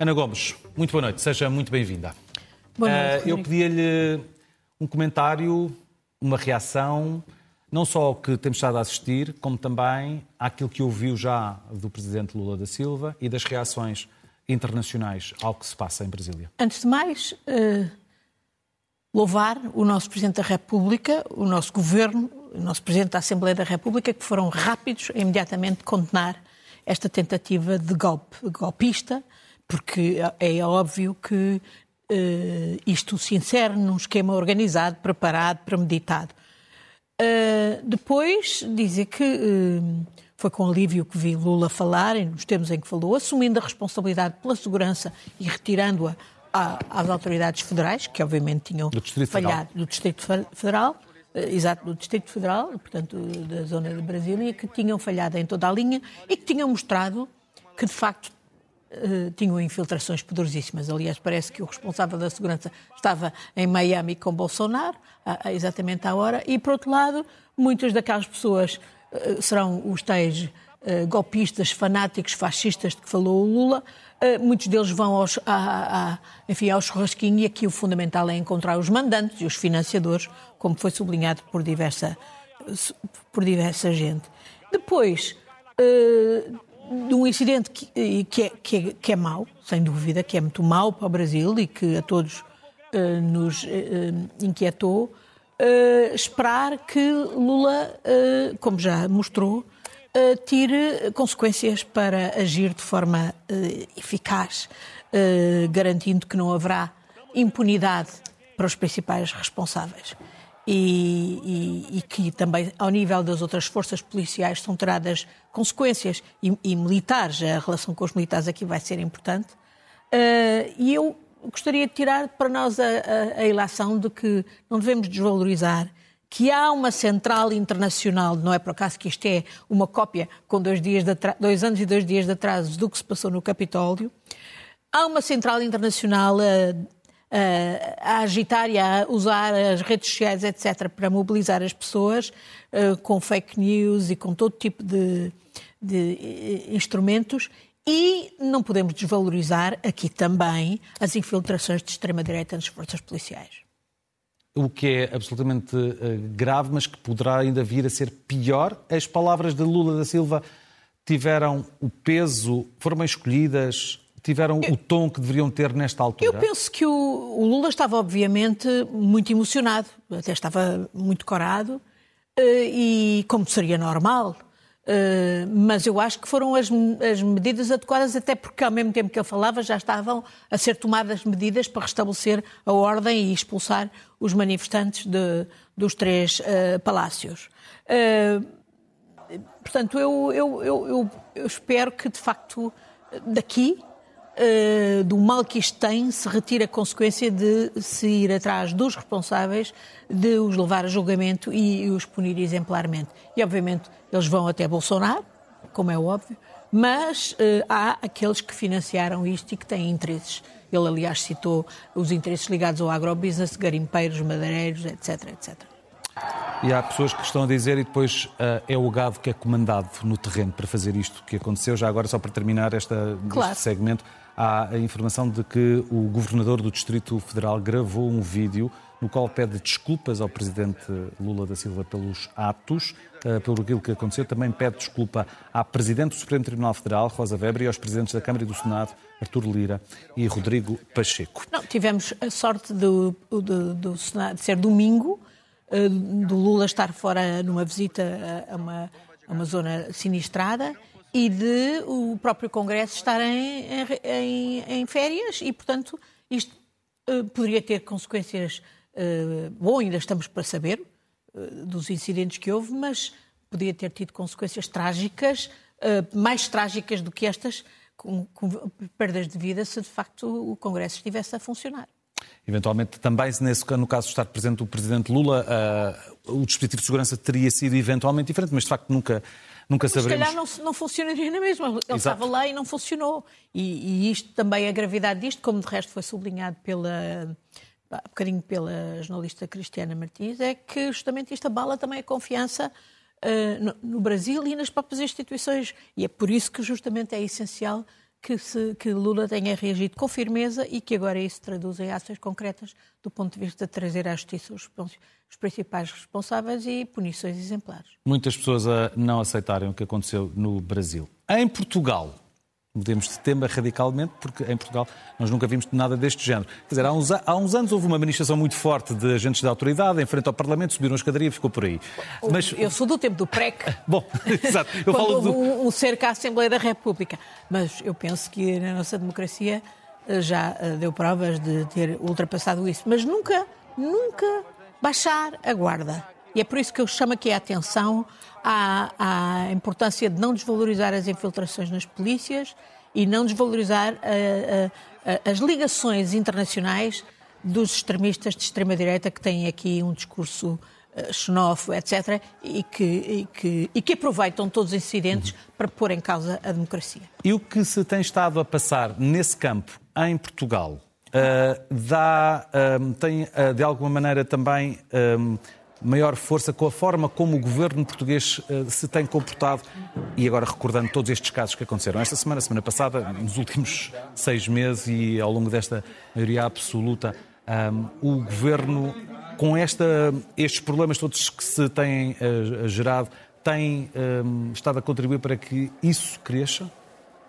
Ana 0.00 0.12
Gomes, 0.12 0.56
muito 0.76 0.90
boa 0.90 1.02
noite, 1.02 1.22
seja 1.22 1.48
muito 1.48 1.70
bem-vinda. 1.70 2.14
Boa 2.76 2.90
noite. 2.90 3.26
Uh, 3.26 3.28
eu 3.28 3.38
pedia-lhe 3.38 4.20
um 4.80 4.86
comentário, 4.86 5.74
uma 6.20 6.36
reação, 6.36 7.22
não 7.70 7.84
só 7.84 8.02
ao 8.02 8.14
que 8.16 8.36
temos 8.36 8.58
estado 8.58 8.76
a 8.76 8.80
assistir, 8.80 9.34
como 9.40 9.56
também 9.56 10.26
àquilo 10.38 10.68
que 10.68 10.82
ouviu 10.82 11.16
já 11.16 11.60
do 11.70 11.88
Presidente 11.88 12.36
Lula 12.36 12.56
da 12.56 12.66
Silva 12.66 13.16
e 13.20 13.28
das 13.28 13.44
reações 13.44 14.08
internacionais 14.48 15.32
ao 15.40 15.54
que 15.54 15.64
se 15.64 15.76
passa 15.76 16.04
em 16.04 16.08
Brasília. 16.08 16.50
Antes 16.58 16.80
de 16.80 16.88
mais, 16.88 17.32
uh, 17.32 17.88
louvar 19.14 19.60
o 19.74 19.84
nosso 19.84 20.10
Presidente 20.10 20.36
da 20.36 20.42
República, 20.42 21.24
o 21.30 21.44
nosso 21.44 21.72
Governo, 21.72 22.28
o 22.52 22.60
nosso 22.60 22.82
Presidente 22.82 23.10
da 23.10 23.20
Assembleia 23.20 23.54
da 23.54 23.64
República, 23.64 24.12
que 24.12 24.24
foram 24.24 24.48
rápidos 24.48 25.12
a 25.14 25.18
imediatamente 25.18 25.84
condenar 25.84 26.42
esta 26.84 27.08
tentativa 27.08 27.78
de 27.78 27.94
golpe 27.94 28.36
golpista, 28.50 29.22
porque 29.66 30.18
é 30.38 30.64
óbvio 30.64 31.14
que 31.14 31.60
uh, 32.10 32.80
isto 32.86 33.18
se 33.18 33.34
insere 33.34 33.76
num 33.76 33.96
esquema 33.96 34.34
organizado, 34.34 34.96
preparado, 34.96 35.58
premeditado. 35.64 36.34
Uh, 37.20 37.80
depois, 37.84 38.64
dizer 38.74 39.06
que 39.06 39.22
uh, 39.24 40.06
foi 40.36 40.50
com 40.50 40.68
alívio 40.68 41.04
que 41.04 41.16
vi 41.16 41.36
Lula 41.36 41.68
falar, 41.68 42.16
nos 42.16 42.44
termos 42.44 42.70
em 42.70 42.80
que 42.80 42.88
falou, 42.88 43.14
assumindo 43.14 43.58
a 43.58 43.62
responsabilidade 43.62 44.34
pela 44.42 44.56
segurança 44.56 45.12
e 45.38 45.44
retirando-a 45.44 46.14
às 46.90 47.08
autoridades 47.08 47.62
federais, 47.62 48.06
que 48.06 48.22
obviamente 48.22 48.72
tinham 48.72 48.90
do 48.90 49.00
Distrito 49.00 49.30
falhado 49.30 49.68
Federal. 49.68 49.74
do 49.74 49.86
Distrito 49.86 50.22
Federal, 50.52 50.96
exato, 51.34 51.84
do 51.84 51.94
Distrito 51.94 52.30
Federal, 52.30 52.68
portanto, 52.68 53.16
da 53.16 53.62
zona 53.64 53.92
de 53.92 54.02
Brasília, 54.02 54.52
que 54.52 54.68
tinham 54.68 54.98
falhado 54.98 55.36
em 55.36 55.44
toda 55.44 55.68
a 55.68 55.72
linha 55.72 56.00
e 56.28 56.36
que 56.36 56.44
tinham 56.44 56.68
mostrado 56.68 57.28
que, 57.76 57.86
de 57.86 57.92
facto, 57.92 58.30
Uh, 58.94 59.30
tinham 59.32 59.60
infiltrações 59.60 60.22
poderosíssimas. 60.22 60.88
Aliás, 60.88 61.18
parece 61.18 61.50
que 61.50 61.62
o 61.62 61.66
responsável 61.66 62.18
da 62.18 62.30
segurança 62.30 62.70
estava 62.94 63.32
em 63.56 63.66
Miami 63.66 64.14
com 64.14 64.32
Bolsonaro, 64.32 64.96
a, 65.24 65.48
a, 65.48 65.52
exatamente 65.52 66.06
à 66.06 66.14
hora, 66.14 66.42
e, 66.46 66.58
por 66.58 66.74
outro 66.74 66.90
lado, 66.90 67.26
muitas 67.56 67.92
daquelas 67.92 68.26
pessoas 68.26 68.78
uh, 69.12 69.42
serão 69.42 69.82
os 69.90 70.02
tais 70.02 70.44
uh, 70.44 71.06
golpistas, 71.08 71.70
fanáticos, 71.70 72.32
fascistas 72.32 72.94
de 72.94 73.02
que 73.02 73.08
falou 73.08 73.42
o 73.42 73.46
Lula. 73.46 73.82
muitos 74.40 74.68
deles 74.68 74.90
vão 74.90 75.14
aos, 75.14 75.38
a, 75.44 76.12
a, 76.12 76.18
enfim, 76.48 76.70
ao 76.70 76.80
churrasquinho 76.80 77.40
e 77.40 77.46
aqui 77.46 77.66
o 77.66 77.70
fundamental 77.70 78.30
é 78.30 78.36
encontrar 78.36 78.78
os 78.78 78.88
mandantes 78.88 79.40
e 79.40 79.44
os 79.44 79.56
financiadores, 79.56 80.28
como 80.58 80.74
foi 80.76 80.90
sublinhado 80.90 81.42
por 81.50 81.62
diversa, 81.62 82.16
por 83.32 83.44
diversa 83.44 83.92
gente. 83.92 84.30
Depois, 84.72 85.36
de 87.08 87.14
um 87.14 87.26
incidente 87.26 87.70
que, 87.70 88.24
que, 88.24 88.42
é, 88.42 88.50
que, 88.50 88.76
é, 88.76 88.94
que 89.00 89.12
é 89.12 89.16
mau, 89.16 89.46
sem 89.64 89.82
dúvida, 89.82 90.22
que 90.22 90.36
é 90.36 90.40
muito 90.40 90.62
mau 90.62 90.92
para 90.92 91.06
o 91.06 91.08
Brasil 91.08 91.58
e 91.58 91.66
que 91.66 91.96
a 91.96 92.02
todos 92.02 92.40
uh, 92.94 93.20
nos 93.22 93.64
uh, 93.64 93.68
inquietou, 94.42 95.04
uh, 95.60 96.14
esperar 96.14 96.78
que 96.86 97.10
Lula, 97.10 98.00
como 98.60 98.78
já 98.78 99.08
mostrou, 99.08 99.64
tire 100.46 101.10
consequências 101.12 101.82
para 101.82 102.40
agir 102.40 102.72
de 102.72 102.82
forma 102.82 103.34
eficaz, 103.96 104.68
garantindo 105.72 106.24
que 106.24 106.36
não 106.36 106.52
haverá 106.52 106.92
impunidade 107.34 108.10
para 108.56 108.64
os 108.64 108.76
principais 108.76 109.32
responsáveis 109.32 110.14
e, 110.66 111.86
e, 111.92 111.98
e, 111.98 112.02
que 112.02 112.30
também, 112.30 112.72
ao 112.78 112.88
nível 112.88 113.22
das 113.22 113.42
outras 113.42 113.66
forças 113.66 114.00
policiais, 114.00 114.62
são 114.62 114.76
tiradas 114.76 115.26
consequências 115.52 116.22
e, 116.42 116.56
e 116.64 116.74
militares, 116.74 117.42
a 117.42 117.58
relação 117.58 117.94
com 117.94 118.04
os 118.04 118.12
militares 118.12 118.48
aqui 118.48 118.64
vai 118.64 118.80
ser 118.80 118.98
importante. 118.98 119.52
Uh, 120.12 120.72
e 120.78 120.94
eu 120.94 121.16
gostaria 121.50 121.86
de 121.86 121.92
tirar 121.92 122.28
para 122.28 122.48
nós 122.48 122.80
a, 122.80 122.84
a, 122.84 123.40
a 123.40 123.44
ilação 123.44 123.98
de 123.98 124.08
que 124.08 124.44
não 124.70 124.78
devemos 124.78 125.08
desvalorizar 125.08 125.90
que 126.36 126.50
há 126.50 126.72
uma 126.72 126.90
central 126.90 127.52
internacional, 127.52 128.34
não 128.34 128.52
é 128.52 128.58
por 128.58 128.70
acaso 128.70 128.98
que 128.98 129.06
isto 129.06 129.24
é 129.24 129.44
uma 129.70 129.86
cópia 129.86 130.28
com 130.48 130.60
dois, 130.60 130.80
dias 130.80 131.04
de 131.04 131.12
dois 131.38 131.62
anos 131.62 131.78
e 131.78 131.86
dois 131.86 132.04
dias 132.04 132.26
de 132.26 132.32
atraso 132.32 132.76
do 132.76 132.90
que 132.90 132.98
se 132.98 133.04
passou 133.04 133.30
no 133.30 133.40
Capitólio, 133.40 134.10
há 134.92 135.06
uma 135.06 135.20
central 135.20 135.62
internacional 135.62 136.38
uh, 136.38 136.88
a 138.00 138.18
agitar 138.18 138.70
e 138.70 138.78
a 138.78 139.06
usar 139.08 139.52
as 139.54 139.80
redes 139.80 140.08
sociais, 140.08 140.44
etc., 140.44 140.88
para 140.88 141.10
mobilizar 141.10 141.62
as 141.62 141.72
pessoas 141.72 142.30
uh, 142.72 142.96
com 143.02 143.20
fake 143.20 143.58
news 143.58 144.10
e 144.10 144.16
com 144.16 144.34
todo 144.34 144.56
tipo 144.56 144.82
de, 144.82 145.32
de 145.82 146.18
eh, 146.20 146.74
instrumentos. 146.74 147.50
E 147.86 148.32
não 148.40 148.62
podemos 148.62 148.94
desvalorizar 148.94 149.78
aqui 149.82 150.08
também 150.08 150.80
as 150.98 151.16
infiltrações 151.16 151.82
de 151.82 151.90
extrema-direita 151.90 152.56
nas 152.56 152.66
forças 152.66 153.00
policiais. 153.00 153.62
O 154.56 154.70
que 154.70 154.86
é 154.86 155.14
absolutamente 155.14 155.76
grave, 156.34 156.70
mas 156.72 156.86
que 156.86 156.96
poderá 156.96 157.40
ainda 157.40 157.62
vir 157.62 157.84
a 157.84 157.90
ser 157.90 158.10
pior. 158.10 158.80
As 158.88 159.06
palavras 159.06 159.54
de 159.54 159.62
Lula 159.62 159.98
da 159.98 160.04
Silva 160.04 160.42
tiveram 161.04 161.66
o 161.80 161.90
peso, 161.90 162.66
foram 162.78 163.04
escolhidas 163.04 164.00
tiveram 164.24 164.60
eu, 164.62 164.72
o 164.72 164.76
tom 164.76 165.10
que 165.10 165.20
deveriam 165.20 165.50
ter 165.50 165.72
nesta 165.74 166.02
altura? 166.02 166.28
Eu 166.28 166.40
penso 166.40 166.72
que 166.72 166.84
o, 166.86 166.90
o, 166.90 167.46
Lula 167.46 167.68
estava, 167.68 167.98
obviamente, 167.98 168.66
muito 168.90 169.30
emocionado, 169.30 169.86
até 170.10 170.32
estava 170.32 170.88
muito 170.94 171.26
corado, 171.26 171.80
eh, 172.34 172.64
e 172.64 173.24
como 173.28 173.46
seria 173.46 173.76
normal. 173.76 174.34
Uh, 174.84 175.48
mas 175.48 175.86
eu 175.86 175.98
acho 175.98 176.20
que 176.20 176.28
foram 176.28 176.54
as, 176.54 176.70
as, 177.10 177.22
medidas 177.22 177.70
adequadas, 177.70 178.14
até 178.14 178.34
porque 178.34 178.62
ao 178.62 178.70
mesmo 178.70 178.92
tempo 178.92 179.08
que 179.08 179.18
ele 179.18 179.24
falava 179.24 179.62
já 179.62 179.78
estavam 179.78 180.22
a 180.50 180.58
ser 180.58 180.76
tomadas 180.76 181.24
medidas 181.24 181.66
para 181.66 181.82
restabelecer 181.82 182.44
a 182.66 182.72
ordem 182.72 183.30
e 183.30 183.32
expulsar 183.32 183.90
os 184.20 184.34
manifestantes 184.34 185.06
de, 185.06 185.46
dos 185.74 185.94
três 185.94 186.40
uh, 186.40 186.78
palácios. 186.80 187.48
Uh, 187.88 188.46
portanto, 189.62 189.98
eu, 189.98 190.30
eu, 190.34 190.62
eu, 190.62 191.10
eu, 191.34 191.46
espero 191.46 191.90
que 191.90 192.10
de 192.10 192.18
facto 192.18 192.70
daqui 193.26 193.78
uh, 194.38 195.04
do 195.04 195.16
mal 195.18 195.44
que 195.44 195.58
isto 195.58 195.78
tem 195.78 196.10
se 196.10 196.28
retira 196.28 196.64
a 196.64 196.68
consequência 196.68 197.30
de 197.30 197.70
se 197.80 198.06
ir 198.06 198.32
atrás 198.32 198.72
dos 198.72 198.94
responsáveis, 198.96 199.72
de 200.08 200.38
os 200.38 200.56
levar 200.56 200.84
a 200.84 200.88
julgamento 200.88 201.52
e, 201.52 201.84
e 201.84 201.90
os 201.90 202.04
punir 202.04 202.38
exemplarmente. 202.38 203.08
E, 203.36 203.42
obviamente, 203.42 203.90
eles 204.12 204.26
vão 204.26 204.46
até 204.46 204.66
Bolsonaro, 204.66 205.24
como 205.72 205.90
é 205.90 205.98
óbvio, 205.98 206.36
mas 206.70 207.32
uh, 207.32 207.64
há 207.68 207.98
aqueles 208.02 208.40
que 208.40 208.54
financiaram 208.54 209.26
isto 209.26 209.52
e 209.52 209.56
que 209.56 209.66
têm 209.66 209.90
interesses. 209.90 210.42
Ele, 210.72 210.88
aliás, 210.88 211.22
citou 211.22 211.64
os 211.94 212.10
interesses 212.10 212.48
ligados 212.48 212.80
ao 212.80 212.90
agrobusiness, 212.90 213.56
garimpeiros, 213.56 214.20
madeireiros, 214.20 214.84
etc, 214.84 215.28
etc. 215.28 215.54
E 216.62 216.72
há 216.72 216.82
pessoas 216.82 217.12
que 217.12 217.22
estão 217.22 217.42
a 217.42 217.46
dizer, 217.46 217.76
e 217.78 217.84
depois 217.84 218.24
uh, 218.24 218.62
é 218.66 218.76
o 218.76 218.90
gado 218.90 219.20
que 219.20 219.30
é 219.30 219.32
comandado 219.32 219.88
no 220.02 220.16
terreno 220.16 220.50
para 220.52 220.66
fazer 220.66 220.96
isto 220.96 221.22
que 221.24 221.36
aconteceu. 221.36 221.76
Já 221.76 221.88
agora, 221.88 222.08
só 222.08 222.18
para 222.18 222.30
terminar 222.30 222.72
esta, 222.72 223.18
claro. 223.28 223.52
este 223.52 223.62
segmento, 223.62 224.04
há 224.36 224.68
a 224.70 224.78
informação 224.78 225.28
de 225.28 225.42
que 225.44 225.84
o 225.90 226.08
governador 226.08 226.60
do 226.60 226.70
Distrito 226.70 227.18
Federal 227.18 227.60
gravou 227.60 228.08
um 228.08 228.20
vídeo 228.20 228.70
no 229.00 229.08
qual 229.08 229.28
pede 229.28 229.58
desculpas 229.58 230.20
ao 230.20 230.28
presidente 230.28 230.80
Lula 231.20 231.46
da 231.46 231.54
Silva 231.54 231.84
pelos 231.84 232.30
atos, 232.34 232.94
uh, 233.24 233.40
pelo 233.40 233.60
aquilo 233.60 233.80
que 233.80 233.92
aconteceu. 233.92 234.24
Também 234.24 234.50
pede 234.50 234.78
desculpa 234.78 235.26
à 235.52 235.62
presidente 235.62 236.12
do 236.12 236.14
Supremo 236.14 236.42
Tribunal 236.42 236.72
Federal, 236.72 237.08
Rosa 237.08 237.36
Weber, 237.36 237.62
e 237.62 237.66
aos 237.66 237.76
presidentes 237.76 238.14
da 238.14 238.20
Câmara 238.20 238.44
e 238.44 238.46
do 238.46 238.54
Senado, 238.54 238.94
Artur 239.20 239.44
Lira 239.44 239.80
e 240.16 240.26
Rodrigo 240.26 240.78
Pacheco. 240.94 241.44
Não, 241.52 241.62
tivemos 241.62 242.14
a 242.18 242.30
sorte 242.30 242.72
do, 242.72 243.14
do, 243.30 243.74
do 243.74 243.96
Senado 243.98 244.36
de 244.36 244.40
ser 244.40 244.56
domingo, 244.56 245.20
uh, 245.70 245.88
do 246.26 246.36
Lula 246.36 246.64
estar 246.64 246.92
fora 246.92 247.42
numa 247.42 247.64
visita 247.64 248.46
a 248.48 248.56
uma, 248.56 248.90
a 249.28 249.32
uma 249.32 249.44
zona 249.44 249.92
sinistrada 249.92 250.74
e 251.14 251.28
de 251.28 251.84
o 251.86 252.18
próprio 252.20 252.50
Congresso 252.50 252.96
estar 252.96 253.20
em, 253.20 253.64
em, 254.02 254.64
em 254.66 254.86
férias 254.86 255.40
e, 255.40 255.52
portanto, 255.52 255.98
isto 256.28 256.52
uh, 257.08 257.22
poderia 257.26 257.62
ter 257.62 257.80
consequências. 257.80 258.60
Uh, 258.92 259.48
bom, 259.50 259.78
ainda 259.78 259.96
estamos 259.96 260.26
para 260.26 260.42
saber 260.42 260.84
uh, 261.32 261.66
dos 261.66 261.88
incidentes 261.88 262.38
que 262.38 262.50
houve, 262.50 262.72
mas 262.72 263.14
poderia 263.48 263.72
ter 263.72 263.90
tido 263.90 264.12
consequências 264.12 264.66
trágicas, 264.66 265.48
mais 266.12 266.48
trágicas 266.48 267.00
do 267.00 267.12
que 267.12 267.24
estas, 267.24 267.64
com, 267.96 268.26
com, 268.34 268.48
perdas 268.98 269.28
de 269.28 269.38
vida, 269.38 269.64
se 269.64 269.80
de 269.80 269.86
facto 269.86 270.50
o 270.50 270.56
Congresso 270.56 270.96
estivesse 270.96 271.36
a 271.36 271.38
funcionar. 271.38 271.86
Eventualmente, 272.48 272.98
também, 272.98 273.30
se 273.30 273.44
nesse, 273.44 273.64
no 273.76 273.86
caso 273.86 274.08
de 274.08 274.12
estar 274.12 274.24
presente 274.24 274.60
o 274.64 274.66
Presidente 274.66 275.12
Lula, 275.12 275.46
o 276.26 276.44
dispositivo 276.44 276.80
de 276.80 276.86
segurança 276.86 277.16
teria 277.16 277.48
sido 277.48 277.76
eventualmente 277.76 278.26
diferente, 278.26 278.52
mas 278.52 278.64
de 278.64 278.70
facto 278.70 278.92
nunca 278.92 279.22
nunca 279.68 279.88
saberemos. 279.88 280.26
Se 280.26 280.34
calhar 280.34 280.58
não, 280.58 280.64
não 280.64 280.72
funcionaria 280.72 281.30
na 281.30 281.40
mesma. 281.40 281.68
Ele 281.68 281.76
Exato. 281.76 281.96
estava 281.96 282.24
lá 282.26 282.46
e 282.46 282.52
não 282.52 282.64
funcionou. 282.64 283.24
E, 283.52 284.06
e, 284.06 284.10
isto 284.10 284.32
também, 284.34 284.68
a 284.68 284.72
gravidade 284.72 285.20
disto, 285.20 285.42
como 285.42 285.60
de 285.60 285.66
resto 285.66 285.92
foi 285.92 286.02
sublinhado 286.02 286.56
pela, 286.62 287.36
um 287.90 288.08
bocadinho 288.08 288.42
pela 288.42 289.02
jornalista 289.02 289.46
Cristiana 289.46 289.94
Martins, 289.94 290.40
é 290.40 290.54
que 290.54 290.92
justamente 290.92 291.32
isto 291.32 291.46
abala 291.46 291.76
também 291.76 292.00
a 292.00 292.02
confiança 292.02 292.70
uh, 293.24 293.64
no, 293.64 293.76
no, 293.82 294.00
Brasil 294.00 294.46
e 294.46 294.56
nas 294.56 294.70
próprias 294.70 295.00
instituições. 295.00 295.74
E 295.96 296.04
é 296.04 296.08
por 296.08 296.30
isso 296.30 296.50
que 296.50 296.62
justamente 296.62 297.14
é 297.14 297.22
essencial 297.22 297.84
que, 298.24 298.38
se, 298.38 298.74
que, 298.76 298.90
Lula 298.94 299.28
tenha 299.28 299.54
reagido 299.54 299.96
com 299.96 300.08
firmeza 300.08 300.66
e 300.66 300.80
que 300.80 300.94
agora 300.94 301.20
isso 301.20 301.42
traduz 301.42 301.78
em 301.78 301.92
ações 301.92 302.18
concretas 302.18 302.74
do 303.02 303.10
ponto 303.10 303.34
de 303.34 303.44
vista 303.44 303.66
de 303.66 303.72
trazer 303.72 304.08
à 304.08 304.12
justiça 304.12 304.54
os, 304.54 304.70
os 305.30 305.36
principais 305.38 305.92
responsáveis 305.92 306.66
e 306.66 306.86
punições 306.86 307.36
exemplares. 307.36 307.90
Muitas 308.06 308.34
pessoas 308.34 308.66
a 308.66 308.90
não 308.96 309.20
aceitarem 309.20 309.68
o 309.68 309.74
que 309.74 309.84
aconteceu 309.84 310.32
no 310.34 310.58
Brasil. 310.58 311.06
Em 311.28 311.46
Portugal, 311.46 312.14
mudemos 312.74 313.08
de 313.08 313.20
tema 313.20 313.46
radicalmente, 313.46 314.12
porque 314.20 314.42
em 314.50 314.56
Portugal 314.56 314.88
nós 315.16 315.30
nunca 315.30 315.46
vimos 315.46 315.68
nada 315.70 315.96
deste 315.96 316.26
género. 316.26 316.48
Quer 316.68 316.70
dizer, 316.70 316.84
há 316.84 316.92
uns, 316.92 317.10
há 317.12 317.36
uns 317.36 317.54
anos 317.54 317.70
houve 317.70 317.86
uma 317.86 317.98
manifestação 318.00 318.36
muito 318.36 318.56
forte 318.56 318.92
de 318.92 319.14
agentes 319.14 319.42
da 319.42 319.48
autoridade 319.48 320.02
em 320.02 320.06
frente 320.06 320.26
ao 320.26 320.32
Parlamento, 320.32 320.72
subiram 320.72 320.94
a 320.94 320.96
escadaria 320.96 321.28
e 321.28 321.30
ficou 321.30 321.48
por 321.48 321.64
aí. 321.64 321.80
Mas... 322.32 322.52
Eu 322.58 322.70
sou 322.70 322.84
do 322.84 322.98
tempo 322.98 323.16
do 323.16 323.28
PREC. 323.28 323.76
Bom, 323.86 324.04
exato. 324.42 324.76
Eu 324.78 324.92
Quando 324.92 324.96
falo 324.96 325.14
houve 325.14 325.28
do... 325.28 325.34
um, 325.36 325.66
um 325.68 325.70
cerco 325.70 326.04
à 326.04 326.10
Assembleia 326.10 326.50
da 326.50 326.58
República. 326.58 327.16
Mas 327.48 327.80
eu 327.84 327.94
penso 327.94 328.28
que 328.28 328.58
na 328.58 328.74
nossa 328.74 328.98
democracia 328.98 329.62
eh, 330.08 330.20
já 330.20 330.56
eh, 330.58 330.70
deu 330.70 330.92
provas 330.92 331.38
de 331.38 331.64
ter 331.66 331.96
ultrapassado 332.00 332.68
isso. 332.68 332.82
Mas 332.86 333.04
nunca, 333.04 333.46
nunca 333.78 334.42
baixar 334.82 335.38
a 335.44 335.54
guarda. 335.54 336.13
E 336.34 336.40
é 336.40 336.44
por 336.44 336.58
isso 336.58 336.72
que 336.72 336.80
eu 336.80 336.86
chamo 336.86 337.12
aqui 337.12 337.30
a 337.30 337.36
atenção 337.36 338.04
à, 338.42 338.90
à 338.98 339.52
importância 339.52 340.10
de 340.10 340.20
não 340.20 340.34
desvalorizar 340.34 340.92
as 340.92 341.06
infiltrações 341.06 341.70
nas 341.70 341.86
polícias 341.86 342.54
e 342.94 343.06
não 343.06 343.24
desvalorizar 343.24 343.94
a, 344.02 345.10
a, 345.10 345.28
a, 345.28 345.30
as 345.30 345.38
ligações 345.38 346.12
internacionais 346.12 347.04
dos 347.42 347.76
extremistas 347.76 348.34
de 348.34 348.42
extrema-direita 348.42 349.10
que 349.10 349.20
têm 349.20 349.46
aqui 349.46 349.82
um 349.82 349.92
discurso 349.92 350.58
uh, 350.96 351.12
xenófobo, 351.12 351.74
etc., 351.74 352.20
e 352.42 352.62
que, 352.62 352.84
e, 352.84 353.28
que, 353.32 353.70
e 353.74 353.82
que 353.82 353.92
aproveitam 353.92 354.48
todos 354.48 354.72
os 354.72 354.76
incidentes 354.76 355.32
uhum. 355.32 355.36
para 355.58 355.68
pôr 355.68 355.90
em 355.90 356.00
causa 356.00 356.40
a 356.42 356.52
democracia. 356.52 357.02
E 357.22 357.32
o 357.32 357.38
que 357.38 357.64
se 357.64 357.84
tem 357.84 358.00
estado 358.00 358.40
a 358.40 358.44
passar 358.44 358.98
nesse 358.98 359.36
campo 359.36 359.78
em 359.96 360.16
Portugal 360.16 360.80
uh, 361.08 361.74
dá, 361.74 362.46
uh, 362.48 362.94
tem 362.94 363.28
de 363.54 363.62
alguma 363.62 363.90
maneira 363.90 364.24
também 364.24 364.78
maior 365.84 366.16
força 366.16 366.52
com 366.52 366.66
a 366.66 366.70
forma 366.70 367.08
como 367.08 367.36
o 367.36 367.40
governo 367.40 367.84
português 367.84 368.38
uh, 368.38 368.68
se 368.70 368.88
tem 368.88 369.04
comportado 369.06 369.62
e 370.16 370.26
agora 370.26 370.46
recordando 370.46 370.88
todos 370.90 371.10
estes 371.10 371.30
casos 371.30 371.54
que 371.54 371.62
aconteceram 371.62 372.00
esta 372.00 372.16
semana, 372.16 372.40
semana 372.40 372.62
passada, 372.62 373.12
nos 373.12 373.36
últimos 373.36 373.92
seis 374.14 374.48
meses 374.48 374.86
e 374.88 375.20
ao 375.20 375.30
longo 375.30 375.50
desta 375.50 375.84
maioria 376.14 376.44
absoluta, 376.44 377.14
um, 377.46 377.88
o 378.00 378.24
governo 378.24 378.94
com 379.36 379.56
esta, 379.56 380.14
estes 380.36 380.60
problemas 380.60 380.96
todos 380.96 381.28
que 381.28 381.44
se 381.44 381.68
têm 381.68 382.12
uh, 382.12 382.66
gerado 382.68 383.10
tem 383.44 383.90
um, 384.24 384.52
estado 384.52 384.78
a 384.78 384.82
contribuir 384.82 385.18
para 385.18 385.36
que 385.36 385.70
isso 385.82 386.18
cresça? 386.20 386.70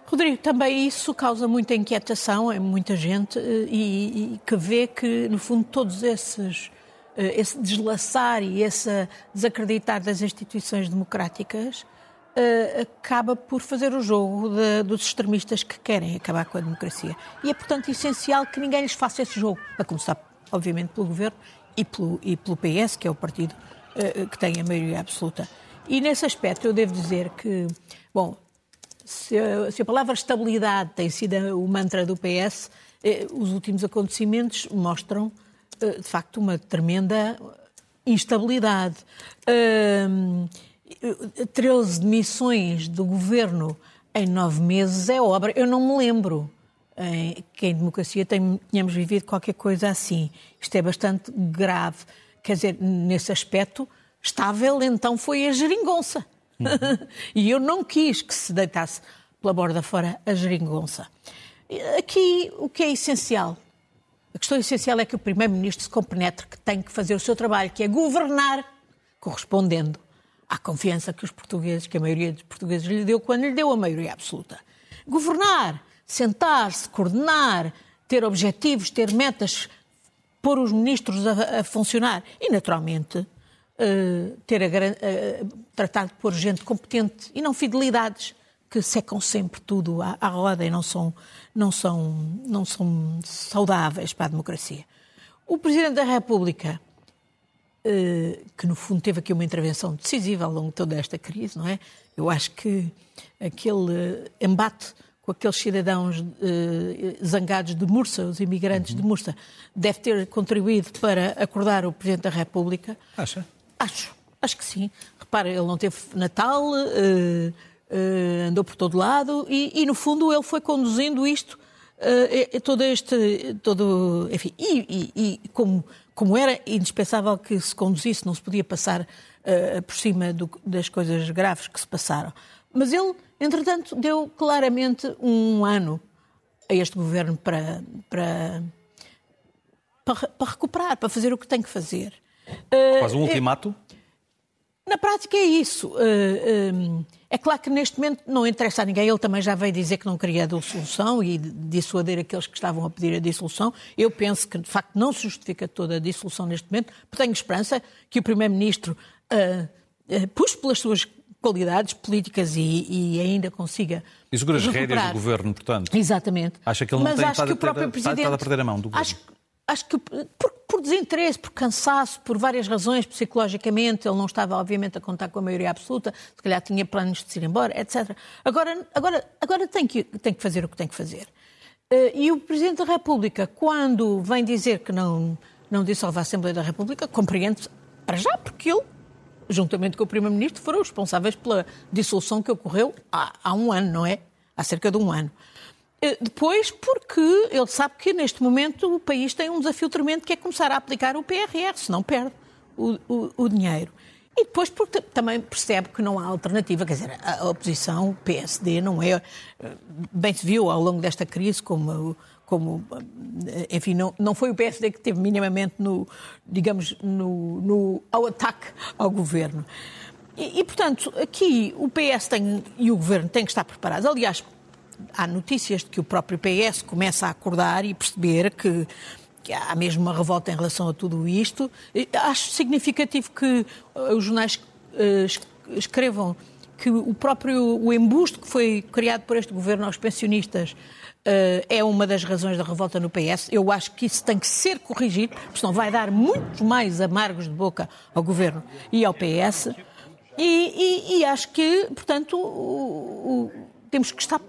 Rodrigo, 0.06 0.38
também 0.38 0.88
isso 0.88 1.14
causa 1.14 1.48
muita 1.48 1.76
inquietação 1.76 2.54
em 2.54 2.60
muita 2.60 2.96
gente 2.96 3.38
eh, 3.40 3.68
e, 3.68 4.36
e 4.36 4.42
que 4.46 4.56
vê 4.56 4.86
que, 4.86 5.28
no 5.28 5.40
fundo, 5.40 5.66
todos 5.66 6.04
esses 6.04 6.70
eh, 6.72 6.85
esse 7.18 7.58
deslaçar 7.60 8.44
e 8.44 8.62
esse 8.62 9.08
desacreditar 9.34 10.02
das 10.02 10.22
instituições 10.22 10.90
democráticas 10.90 11.82
uh, 12.36 12.82
acaba 12.82 13.36
por 13.36 13.62
fazer 13.62 13.94
o 13.94 14.02
jogo 14.02 14.50
de, 14.50 14.84
dos 14.84 15.02
extremistas 15.02 15.64
que 15.64 15.80
querem 15.80 16.16
acabar 16.16 16.46
com 16.46 16.58
a 16.58 16.62
democracia. 16.62 17.16
E 17.44 17.50
é, 17.50 17.54
portanto, 17.54 17.90
essencial 17.90 18.46
que 18.46 18.60
ninguém 18.60 18.82
lhes 18.82 18.94
faça 18.94 19.22
esse 19.22 19.40
jogo, 19.40 19.60
a 19.78 19.84
começar, 19.84 20.18
obviamente, 20.52 20.90
pelo 20.90 21.08
governo 21.08 21.38
e 21.76 21.86
pelo, 21.86 22.20
e 22.22 22.36
pelo 22.36 22.58
PS, 22.58 22.96
que 22.96 23.08
é 23.08 23.12
o 23.12 23.16
partido 23.16 23.54
uh, 23.96 24.28
que 24.28 24.38
tem 24.38 24.60
a 24.60 24.64
maioria 24.64 25.00
absoluta. 25.00 25.48
E 25.88 26.02
nesse 26.02 26.26
aspecto 26.26 26.68
eu 26.68 26.74
devo 26.74 26.94
dizer 26.94 27.30
que, 27.30 27.68
bom, 28.14 28.36
se 29.06 29.38
a, 29.38 29.72
se 29.72 29.82
a 29.84 29.86
palavra 29.86 30.14
estabilidade 30.14 30.92
tem 30.96 31.10
sido 31.10 31.36
o 31.60 31.68
mantra 31.68 32.06
do 32.06 32.18
PS, 32.18 32.72
eh, 33.04 33.28
os 33.32 33.54
últimos 33.54 33.84
acontecimentos 33.84 34.68
mostram 34.72 35.32
eh, 35.32 35.45
de 35.80 36.04
facto, 36.04 36.38
uma 36.38 36.58
tremenda 36.58 37.38
instabilidade. 38.06 38.98
Uh, 39.48 40.48
13 41.54 42.02
demissões 42.02 42.88
do 42.88 43.04
governo 43.04 43.76
em 44.14 44.28
nove 44.28 44.62
meses 44.62 45.10
é 45.10 45.22
obra. 45.22 45.52
Eu 45.56 45.68
não 45.68 45.80
me 45.80 45.98
lembro 45.98 46.50
em, 46.98 47.44
que 47.54 47.68
em 47.68 47.76
democracia 47.76 48.26
tenhamos 48.26 48.94
vivido 48.94 49.26
qualquer 49.26 49.54
coisa 49.54 49.90
assim. 49.90 50.30
Isto 50.62 50.76
é 50.76 50.82
bastante 50.82 51.32
grave. 51.36 52.06
Quer 52.42 52.56
dizer, 52.56 52.78
nesse 52.80 53.32
aspecto, 53.32 53.88
estável 54.22 54.82
então 54.82 55.18
foi 55.18 55.48
a 55.48 55.52
geringonça. 55.52 56.26
Uhum. 56.60 56.68
e 57.34 57.50
eu 57.50 57.60
não 57.60 57.84
quis 57.84 58.22
que 58.22 58.34
se 58.34 58.54
deitasse 58.54 59.02
pela 59.42 59.54
borda 59.54 59.82
fora 59.82 60.20
a 60.26 60.34
geringonça. 60.34 61.08
Aqui, 61.98 62.52
o 62.58 62.70
que 62.70 62.84
é 62.84 62.92
essencial 62.92 63.58
a 64.36 64.38
questão 64.38 64.58
essencial 64.58 65.00
é 65.00 65.06
que 65.06 65.16
o 65.16 65.20
Primeiro-Ministro 65.20 65.86
se 65.86 65.90
compenetre 65.90 66.46
que 66.46 66.58
tem 66.58 66.82
que 66.82 66.92
fazer 66.92 67.16
o 67.16 67.20
seu 67.20 67.38
trabalho, 67.38 67.72
que 67.72 67.82
é 67.82 67.88
governar, 67.88 68.66
correspondendo 69.18 69.98
à 70.50 70.58
confiança 70.58 71.14
que 71.14 71.24
os 71.24 71.32
portugueses, 71.32 71.88
que 71.88 71.96
a 71.96 72.02
maioria 72.02 72.34
dos 72.34 72.44
portugueses 72.44 72.86
lhe 72.86 73.06
deu 73.06 73.18
quando 73.18 73.44
lhe 73.44 73.54
deu 73.54 73.72
a 73.72 73.78
maioria 73.78 74.12
absoluta. 74.12 74.60
Governar, 75.08 75.82
sentar-se, 76.06 76.90
coordenar, 76.90 77.74
ter 78.10 78.26
objetivos, 78.26 78.90
ter 78.90 79.14
metas, 79.14 79.70
pôr 80.42 80.60
os 80.60 80.74
ministros 80.74 81.26
a, 81.26 81.62
a 81.62 81.64
funcionar 81.64 82.22
e, 82.42 82.52
naturalmente, 82.52 83.20
uh, 83.20 84.38
ter 84.46 84.62
a, 84.62 84.68
uh, 84.68 85.50
tratar 85.74 86.08
de 86.08 86.14
pôr 86.16 86.34
gente 86.34 86.62
competente 86.62 87.32
e 87.34 87.42
não 87.42 87.54
fidelidades 87.54 88.36
que 88.70 88.82
secam 88.82 89.22
sempre 89.22 89.62
tudo 89.62 90.02
à, 90.02 90.18
à 90.20 90.28
roda 90.28 90.66
e 90.66 90.70
não 90.70 90.84
são, 90.84 91.14
não, 91.56 91.72
são, 91.72 92.14
não 92.46 92.66
são 92.66 93.20
saudáveis 93.24 94.14
para 94.14 94.26
a 94.26 94.30
democracia. 94.30 94.84
O 95.48 95.58
Presidente 95.58 95.94
da 95.94 96.04
República, 96.04 96.80
eh, 97.84 98.40
que 98.58 98.68
no 98.68 98.76
fundo 98.76 99.02
teve 99.02 99.20
aqui 99.20 99.32
uma 99.32 99.44
intervenção 99.44 99.96
decisiva 99.96 100.46
ao 100.46 100.52
longo 100.52 100.68
de 100.68 100.74
toda 100.76 100.96
esta 100.96 101.18
crise, 101.18 101.58
não 101.58 101.68
é? 101.68 101.80
Eu 102.18 102.30
acho 102.30 102.52
que 102.52 102.92
aquele 103.40 104.30
embate 104.42 104.94
com 105.26 105.32
aqueles 105.32 105.56
cidadãos 105.56 106.24
eh, 106.40 107.18
zangados 107.26 107.74
de 107.74 107.86
Mursa, 107.88 108.26
os 108.26 108.40
imigrantes 108.40 108.92
uhum. 108.92 109.02
de 109.02 109.04
Mursa, 109.04 109.36
deve 109.76 110.00
ter 110.00 110.28
contribuído 110.28 110.92
para 111.00 111.32
acordar 111.32 111.84
o 111.86 111.92
Presidente 111.92 112.24
da 112.24 112.30
República. 112.30 112.96
Acha? 113.18 113.44
Acho, 113.80 114.16
acho 114.40 114.56
que 114.56 114.64
sim. 114.64 114.92
Repara, 115.20 115.50
ele 115.50 115.66
não 115.66 115.78
teve 115.78 115.96
Natal, 116.14 116.64
uh, 116.70 117.54
uh, 117.90 118.50
andou 118.50 118.64
por 118.64 118.76
todo 118.76 118.98
lado 118.98 119.46
e, 119.50 119.82
e, 119.82 119.86
no 119.86 119.94
fundo, 119.94 120.32
ele 120.32 120.44
foi 120.44 120.62
conduzindo 120.62 121.26
isto, 121.26 121.60
uh, 121.98 122.62
todo 122.62 122.84
este, 122.84 123.56
todo, 123.62 124.30
enfim, 124.32 124.54
e, 124.58 125.12
e, 125.16 125.40
e, 125.44 125.50
como, 125.50 125.84
como 126.14 126.38
era 126.38 126.60
indispensável 126.66 127.38
que 127.38 127.60
se 127.60 127.76
conduzisse, 127.76 128.26
não 128.26 128.34
se 128.34 128.42
podia 128.42 128.64
passar 128.64 129.02
uh, 129.02 129.82
por 129.82 129.96
cima 129.96 130.34
do, 130.34 130.50
das 130.66 130.90
coisas 130.90 131.30
graves 131.30 131.68
que 131.68 131.80
se 131.80 131.88
passaram. 131.88 132.34
Mas 132.74 132.92
ele, 132.92 133.14
entretanto, 133.40 133.96
deu 133.96 134.30
claramente 134.36 135.16
um 135.20 135.64
ano 135.64 136.00
a 136.70 136.74
este 136.74 136.98
governo 136.98 137.38
para, 137.38 137.82
para, 138.10 138.64
para, 140.04 140.28
para 140.28 140.52
recuperar, 140.52 140.98
para 140.98 141.08
fazer 141.08 141.32
o 141.32 141.38
que 141.38 141.48
tem 141.48 141.62
que 141.62 141.70
fazer. 141.70 142.14
Quase 143.00 143.16
um 143.16 143.22
ultimato? 143.22 143.74
Na 144.88 144.98
prática 144.98 145.36
é 145.36 145.44
isso. 145.44 145.94
É 147.30 147.38
claro 147.38 147.60
que 147.60 147.70
neste 147.70 147.98
momento 147.98 148.24
não 148.28 148.46
interessa 148.46 148.84
a 148.84 148.86
ninguém. 148.86 149.08
Ele 149.08 149.18
também 149.18 149.42
já 149.42 149.56
veio 149.56 149.74
dizer 149.74 149.98
que 149.98 150.06
não 150.06 150.18
queria 150.18 150.44
a 150.44 150.46
dissolução 150.46 151.24
e 151.24 151.38
dissuadir 151.38 152.20
aqueles 152.20 152.46
que 152.46 152.56
estavam 152.56 152.86
a 152.86 152.90
pedir 152.90 153.16
a 153.16 153.20
dissolução. 153.20 153.74
Eu 153.98 154.12
penso 154.12 154.48
que, 154.48 154.58
de 154.58 154.70
facto, 154.70 154.92
não 154.96 155.12
se 155.12 155.24
justifica 155.24 155.68
toda 155.68 155.96
a 155.96 156.00
dissolução 156.00 156.46
neste 156.46 156.72
momento, 156.72 156.94
porque 157.10 157.24
tenho 157.24 157.34
esperança 157.34 157.82
que 158.10 158.20
o 158.20 158.24
Primeiro-Ministro 158.24 158.96
uh, 159.34 160.28
puxe 160.36 160.56
pelas 160.56 160.80
suas 160.80 161.08
qualidades 161.42 161.94
políticas 161.94 162.56
e, 162.56 162.88
e 162.90 163.20
ainda 163.20 163.52
consiga. 163.52 164.04
E 164.32 164.38
segura 164.38 164.58
as 164.58 164.66
rédeas 164.66 165.08
do 165.08 165.14
governo, 165.14 165.54
portanto. 165.54 165.96
Exatamente. 165.96 166.56
Acha 166.66 166.86
que 166.86 166.94
ele 166.96 167.04
não 167.04 167.12
Mas 167.12 167.20
tem 167.20 167.26
acho 167.26 167.46
que 167.46 167.52
o 167.52 167.58
próprio 167.58 167.92
Presidente, 167.92 168.22
está 168.22 168.34
a 168.34 168.38
perder 168.38 168.60
a 168.60 168.64
mão 168.64 168.80
do 168.80 168.90
governo? 168.90 169.02
Acho, 169.02 169.16
acho 169.68 169.86
que 169.86 169.98
por, 169.98 170.52
por, 170.68 170.82
desinteresse, 170.82 171.40
por 171.40 171.52
cansaço, 171.52 172.20
por 172.22 172.38
várias 172.38 172.68
razões, 172.68 173.06
psicologicamente, 173.06 174.08
ele 174.08 174.18
não 174.18 174.26
estava, 174.26 174.56
obviamente, 174.56 174.98
a 174.98 175.02
contar 175.02 175.30
com 175.30 175.40
a 175.40 175.42
maioria 175.42 175.72
absoluta, 175.72 176.14
se 176.36 176.42
calhar 176.42 176.62
tinha 176.62 176.86
planos 176.86 177.24
de 177.24 177.32
se 177.32 177.40
ir 177.40 177.44
embora, 177.44 177.80
etc. 177.80 178.16
Agora, 178.44 178.88
agora, 178.94 179.28
agora 179.42 179.68
tem, 179.68 179.88
que, 179.88 180.04
tem 180.04 180.34
que 180.34 180.42
fazer 180.42 180.64
o 180.64 180.70
que 180.70 180.78
tem 180.78 180.88
que 180.88 180.96
fazer. 180.96 181.28
Eh, 181.90 182.12
e 182.16 182.32
o 182.32 182.40
Presidente 182.40 182.78
da 182.78 182.86
República, 182.86 183.48
quando 183.48 184.22
vem 184.22 184.44
dizer 184.44 184.80
que 184.80 184.92
não, 184.92 185.38
não 185.70 185.84
dissolve 185.84 186.18
a 186.20 186.22
Assembleia 186.22 186.54
da 186.54 186.62
República, 186.62 187.08
compreende 187.08 187.68
para 188.06 188.18
já, 188.18 188.38
porque 188.38 188.72
ele, 188.72 188.82
juntamente 189.50 189.98
com 189.98 190.04
o 190.04 190.08
Primeiro-Ministro, 190.08 190.62
foram 190.62 190.80
responsáveis 190.80 191.36
pela 191.36 191.66
dissolução 191.92 192.42
que 192.42 192.52
ocorreu 192.52 192.94
há, 193.12 193.34
há 193.44 193.54
um 193.54 193.72
ano, 193.72 193.92
não 193.92 194.06
é? 194.06 194.20
Há 194.56 194.64
cerca 194.64 194.92
de 194.92 194.98
um 194.98 195.12
ano. 195.12 195.32
Eh, 196.02 196.18
depois, 196.22 196.72
porque 196.72 197.22
ele 197.52 197.68
sabe 197.68 197.96
que 197.98 198.14
neste 198.14 198.42
momento 198.44 198.96
o 198.96 199.00
país 199.00 199.34
tem 199.34 199.50
um 199.50 199.60
desafio 199.60 199.90
tremendo 199.90 200.22
que 200.22 200.34
é 200.34 200.36
começar 200.36 200.72
a 200.72 200.78
aplicar 200.78 201.16
o 201.16 201.24
PRR, 201.24 201.76
senão 201.76 202.04
perde 202.04 202.32
o, 202.78 202.98
o, 203.08 203.32
o 203.38 203.50
dinheiro. 203.50 203.92
E 204.38 204.44
depois 204.44 204.70
porque 204.70 205.00
também 205.00 205.40
percebe 205.40 205.88
que 205.90 206.02
não 206.02 206.20
há 206.20 206.26
alternativa. 206.26 206.86
Quer 206.86 206.94
dizer, 206.94 207.20
a 207.24 207.48
oposição, 207.48 208.10
o 208.10 208.16
PSD, 208.16 208.82
não 208.82 209.02
é. 209.02 209.22
Bem 210.12 210.34
se 210.34 210.46
viu 210.46 210.70
ao 210.70 210.82
longo 210.82 211.00
desta 211.00 211.26
crise 211.26 211.64
como. 211.64 212.18
como 212.46 212.84
enfim, 213.70 213.94
não, 213.94 214.14
não 214.20 214.36
foi 214.36 214.50
o 214.50 214.56
PSD 214.56 214.92
que 214.92 215.00
teve 215.00 215.18
minimamente 215.22 215.76
no, 215.80 216.06
digamos, 216.46 216.98
no, 217.02 217.62
no 217.62 218.04
ao 218.12 218.26
ataque 218.26 218.68
ao 218.98 219.10
governo. 219.10 219.66
E, 220.36 220.60
e, 220.60 220.64
portanto, 220.66 221.14
aqui 221.18 221.74
o 221.78 221.88
PS 221.88 222.28
tem, 222.28 222.62
e 222.78 222.92
o 222.92 222.98
governo 222.98 223.30
têm 223.30 223.46
que 223.46 223.52
estar 223.52 223.64
preparados. 223.64 224.06
Aliás, 224.06 224.44
há 225.16 225.28
notícias 225.28 225.84
de 225.84 225.90
que 225.90 226.00
o 226.00 226.04
próprio 226.04 226.40
PS 226.40 226.82
começa 226.82 227.28
a 227.28 227.30
acordar 227.30 227.86
e 227.86 227.94
perceber 227.94 228.52
que 228.52 228.88
que 229.44 229.54
há 229.54 229.76
mesmo 229.76 230.02
uma 230.02 230.12
revolta 230.12 230.52
em 230.52 230.56
relação 230.56 230.90
a 230.90 230.94
tudo 230.94 231.28
isto. 231.28 231.70
Acho 232.14 232.50
significativo 232.50 233.30
que 233.30 233.64
eh, 233.94 234.14
os 234.16 234.24
jornais 234.24 234.60
eh, 234.96 235.28
escrevam 235.78 236.36
que 236.76 236.90
o 236.90 237.14
próprio 237.14 237.80
o 237.80 237.94
embuste 237.94 238.40
que 238.40 238.48
foi 238.48 238.84
criado 238.92 239.22
por 239.22 239.38
este 239.38 239.54
governo 239.54 239.86
aos 239.86 239.98
pensionistas 239.98 240.76
eh, 241.24 241.66
é 241.70 241.84
uma 241.84 242.06
das 242.06 242.24
razões 242.24 242.58
da 242.58 242.64
revolta 242.64 243.00
no 243.00 243.10
PS. 243.10 243.50
Eu 243.52 243.72
acho 243.72 243.92
que 243.92 244.06
isso 244.06 244.24
tem 244.24 244.38
que 244.38 244.48
ser 244.48 244.80
corrigido, 244.80 245.36
porque 245.36 245.60
senão 245.60 245.74
vai 245.74 245.90
dar 245.92 246.12
muito 246.12 246.64
mais 246.64 247.02
amargos 247.02 247.46
de 247.46 247.54
boca 247.54 247.90
ao 248.14 248.24
governo 248.24 248.64
e 248.92 249.06
ao 249.06 249.14
PS. 249.14 249.70
E, 250.38 250.44
e, 250.44 251.20
e 251.20 251.26
acho 251.26 251.52
que, 251.52 251.88
portanto, 251.96 252.38
o, 252.38 253.46
o, 253.46 253.52
temos 253.90 254.12
que 254.12 254.22
estar. 254.22 254.42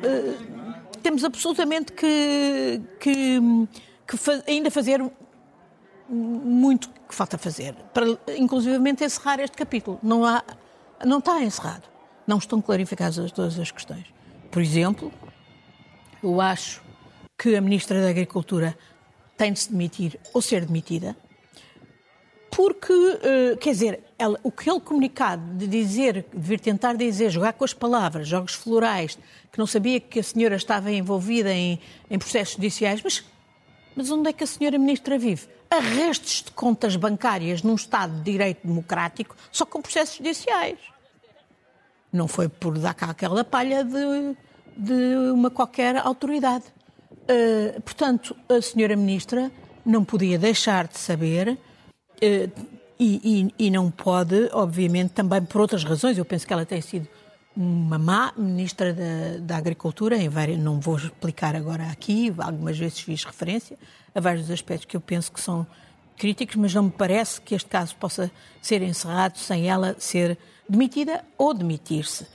Uh, 0.00 0.90
temos 1.02 1.24
absolutamente 1.24 1.92
que, 1.92 2.80
que 2.98 3.40
que 4.10 4.50
ainda 4.50 4.70
fazer 4.70 5.00
muito 6.08 6.90
que 7.08 7.14
falta 7.14 7.38
fazer, 7.38 7.74
para 7.94 8.06
inclusivamente 8.36 9.04
encerrar 9.04 9.40
este 9.40 9.56
capítulo. 9.56 9.98
Não, 10.02 10.24
há, 10.24 10.42
não 11.04 11.18
está 11.18 11.42
encerrado. 11.42 11.88
Não 12.26 12.38
estão 12.38 12.60
clarificadas 12.60 13.30
todas 13.32 13.58
as 13.58 13.70
questões. 13.70 14.06
Por 14.50 14.60
exemplo, 14.62 15.12
eu 16.22 16.40
acho 16.40 16.82
que 17.38 17.54
a 17.54 17.60
Ministra 17.60 18.00
da 18.00 18.10
Agricultura 18.10 18.76
tem 19.36 19.52
de 19.52 19.60
se 19.60 19.70
demitir 19.70 20.18
ou 20.34 20.42
ser 20.42 20.64
demitida, 20.64 21.16
porque, 22.50 22.92
uh, 22.92 23.56
quer 23.58 23.70
dizer, 23.70 24.00
ela, 24.18 24.38
o 24.42 24.50
que 24.50 24.68
ele 24.68 24.80
comunicado 24.80 25.42
de 25.56 25.66
dizer, 25.66 26.26
de 26.32 26.38
vir 26.38 26.60
tentar 26.60 26.94
dizer, 26.94 27.30
jogar 27.30 27.52
com 27.52 27.64
as 27.64 27.72
palavras, 27.72 28.26
jogos 28.26 28.54
florais, 28.54 29.16
que 29.52 29.58
não 29.58 29.66
sabia 29.66 30.00
que 30.00 30.18
a 30.18 30.22
senhora 30.22 30.56
estava 30.56 30.90
envolvida 30.90 31.52
em, 31.52 31.78
em 32.10 32.18
processos 32.18 32.54
judiciais, 32.54 33.00
mas 33.02 33.24
mas 33.94 34.10
onde 34.10 34.28
é 34.30 34.32
que 34.32 34.44
a 34.44 34.46
senhora 34.46 34.78
ministra 34.78 35.18
vive? 35.18 35.48
Arrestes 35.68 36.42
de 36.42 36.50
contas 36.52 36.96
bancárias 36.96 37.62
num 37.62 37.74
Estado 37.74 38.12
de 38.16 38.32
direito 38.32 38.66
democrático 38.66 39.36
só 39.50 39.64
com 39.66 39.82
processos 39.82 40.16
judiciais. 40.16 40.78
Não 42.12 42.26
foi 42.26 42.48
por 42.48 42.78
dar 42.78 42.94
cá 42.94 43.10
aquela 43.10 43.44
palha 43.44 43.84
de, 43.84 44.36
de 44.76 45.16
uma 45.32 45.50
qualquer 45.50 45.96
autoridade. 45.98 46.64
Uh, 47.22 47.80
portanto, 47.82 48.34
a 48.48 48.60
senhora 48.60 48.96
ministra 48.96 49.50
não 49.84 50.04
podia 50.04 50.38
deixar 50.38 50.88
de 50.88 50.98
saber 50.98 51.58
e, 52.20 52.50
e, 53.58 53.66
e 53.66 53.70
não 53.70 53.90
pode, 53.90 54.50
obviamente, 54.52 55.10
também 55.10 55.42
por 55.42 55.60
outras 55.60 55.84
razões. 55.84 56.18
Eu 56.18 56.24
penso 56.24 56.46
que 56.46 56.52
ela 56.52 56.66
tem 56.66 56.80
sido 56.80 57.08
uma 57.56 57.98
má 57.98 58.32
ministra 58.36 58.92
da, 58.92 59.38
da 59.40 59.56
Agricultura, 59.56 60.16
em 60.16 60.28
várias, 60.28 60.58
não 60.58 60.78
vou 60.80 60.96
explicar 60.96 61.56
agora 61.56 61.84
aqui, 61.90 62.32
algumas 62.38 62.78
vezes 62.78 63.00
fiz 63.00 63.24
referência 63.24 63.76
a 64.14 64.20
vários 64.20 64.50
aspectos 64.50 64.86
que 64.86 64.96
eu 64.96 65.00
penso 65.00 65.32
que 65.32 65.40
são 65.40 65.66
críticos, 66.16 66.56
mas 66.56 66.74
não 66.74 66.84
me 66.84 66.90
parece 66.90 67.40
que 67.40 67.54
este 67.54 67.68
caso 67.68 67.96
possa 67.96 68.30
ser 68.60 68.82
encerrado 68.82 69.38
sem 69.38 69.68
ela 69.68 69.96
ser 69.98 70.38
demitida 70.68 71.24
ou 71.36 71.52
demitir-se. 71.54 72.26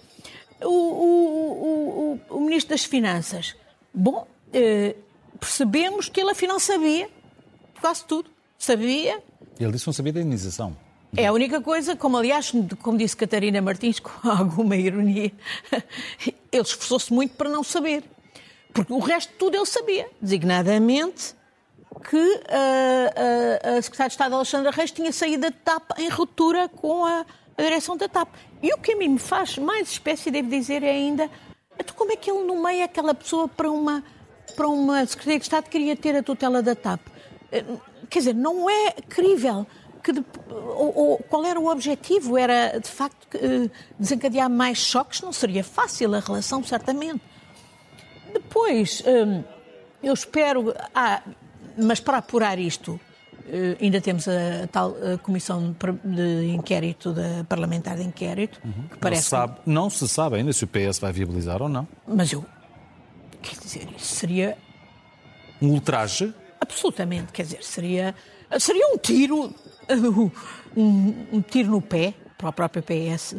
O, 0.61 0.67
o, 0.67 2.19
o, 2.29 2.35
o, 2.37 2.39
Ministro 2.41 2.71
das 2.71 2.83
Finanças, 2.83 3.55
bom, 3.93 4.27
eh, 4.53 4.95
percebemos 5.39 6.09
que 6.09 6.19
ele 6.19 6.31
afinal 6.31 6.59
sabia 6.59 7.09
quase 7.79 8.03
tudo. 8.05 8.29
Sabia. 8.57 9.21
Ele 9.59 9.71
disse 9.71 9.85
que 9.85 9.89
não 9.89 9.93
sabia 9.93 10.13
da 10.13 10.19
indenização. 10.21 10.75
É 11.15 11.27
a 11.27 11.33
única 11.33 11.61
coisa, 11.61 11.95
como 11.95 12.17
aliás, 12.17 12.51
como 12.81 12.97
disse 12.97 13.15
Catarina 13.15 13.61
Martins, 13.61 13.99
com 13.99 14.11
alguma 14.29 14.75
ironia, 14.75 15.31
ele 16.51 16.63
esforçou-se 16.63 17.13
muito 17.13 17.35
para 17.35 17.49
não 17.49 17.63
saber. 17.63 18.03
Porque 18.73 18.91
o 18.91 18.99
resto 18.99 19.31
de 19.31 19.37
tudo 19.37 19.55
ele 19.55 19.65
sabia, 19.65 20.09
designadamente 20.21 21.33
que 22.09 22.41
a, 22.49 23.69
a, 23.69 23.77
a 23.77 23.81
Secretária 23.81 24.09
de 24.09 24.13
Estado 24.13 24.35
Alexandra 24.35 24.71
Reis 24.71 24.91
tinha 24.91 25.13
saído 25.13 25.43
da 25.43 25.51
TAP 25.51 25.97
em 25.97 26.09
ruptura 26.09 26.67
com 26.67 27.05
a, 27.05 27.25
a 27.57 27.61
direção 27.61 27.95
da 27.95 28.09
TAP. 28.09 28.27
E 28.61 28.73
o 28.73 28.77
que 28.77 28.91
a 28.91 28.97
mim 28.97 29.09
me 29.09 29.19
faz 29.19 29.57
mais 29.57 29.89
espécie, 29.91 30.29
devo 30.29 30.49
dizer, 30.49 30.83
é 30.83 30.91
ainda 30.91 31.29
então 31.79 31.95
como 31.95 32.11
é 32.11 32.15
que 32.15 32.29
ele 32.31 32.43
nomeia 32.45 32.85
aquela 32.85 33.13
pessoa 33.13 33.47
para 33.47 33.69
uma, 33.69 34.03
para 34.55 34.67
uma 34.67 35.05
Secretaria 35.05 35.39
de 35.39 35.45
Estado 35.45 35.63
que 35.65 35.71
queria 35.71 35.95
ter 35.95 36.15
a 36.15 36.23
tutela 36.23 36.61
da 36.61 36.75
TAP? 36.75 37.01
Eh, 38.15 38.19
quer 38.19 38.19
dizer, 38.19 38.35
não 38.35 38.69
é 38.69 38.91
crível 39.09 39.67
que 40.05 40.13
de, 40.13 40.23
ou, 40.49 40.95
ou, 40.95 41.17
qual 41.17 41.43
era 41.45 41.59
o 41.59 41.67
objetivo? 41.67 42.37
Era, 42.37 42.79
de 42.79 42.87
facto, 42.87 43.27
eh, 43.35 43.69
desencadear 43.99 44.49
mais 44.49 44.77
choques? 44.77 45.21
Não 45.21 45.33
seria 45.33 45.63
fácil 45.63 46.13
a 46.13 46.19
relação, 46.19 46.63
certamente. 46.63 47.21
Depois, 48.31 49.01
eh, 49.05 49.43
eu 50.03 50.13
espero... 50.13 50.75
Ah, 50.93 51.23
mas 51.77 51.99
para 51.99 52.19
apurar 52.19 52.59
isto, 52.59 52.99
eh, 53.47 53.77
ainda 53.81 53.99
temos 53.99 54.27
a, 54.27 54.67
tal 54.71 54.95
a 55.13 55.17
comissão 55.17 55.75
de 56.03 56.53
inquérito, 56.53 57.11
da 57.11 57.43
parlamentar 57.49 57.97
de 57.97 58.03
inquérito, 58.03 58.61
uhum. 58.63 58.87
que 58.87 58.97
parece... 58.99 59.23
Não 59.23 59.23
se, 59.23 59.29
sabe, 59.29 59.59
não 59.65 59.89
se 59.89 60.07
sabe 60.07 60.35
ainda 60.37 60.53
se 60.53 60.63
o 60.63 60.67
PS 60.67 60.99
vai 60.99 61.11
viabilizar 61.11 61.61
ou 61.63 61.69
não. 61.69 61.87
Mas 62.07 62.31
eu... 62.31 62.45
Quer 63.41 63.57
dizer, 63.59 63.87
isso 63.97 64.15
seria... 64.15 64.55
Um 65.59 65.69
ultraje? 65.69 66.33
Absolutamente, 66.65 67.31
quer 67.31 67.43
dizer, 67.43 67.63
seria, 67.63 68.15
seria 68.59 68.87
um 68.87 68.97
tiro 68.97 69.53
um, 70.75 71.27
um 71.31 71.41
tiro 71.41 71.69
no 71.69 71.81
pé 71.81 72.15
para 72.37 72.49
o 72.49 72.53
próprio 72.53 72.81
PS 72.81 73.35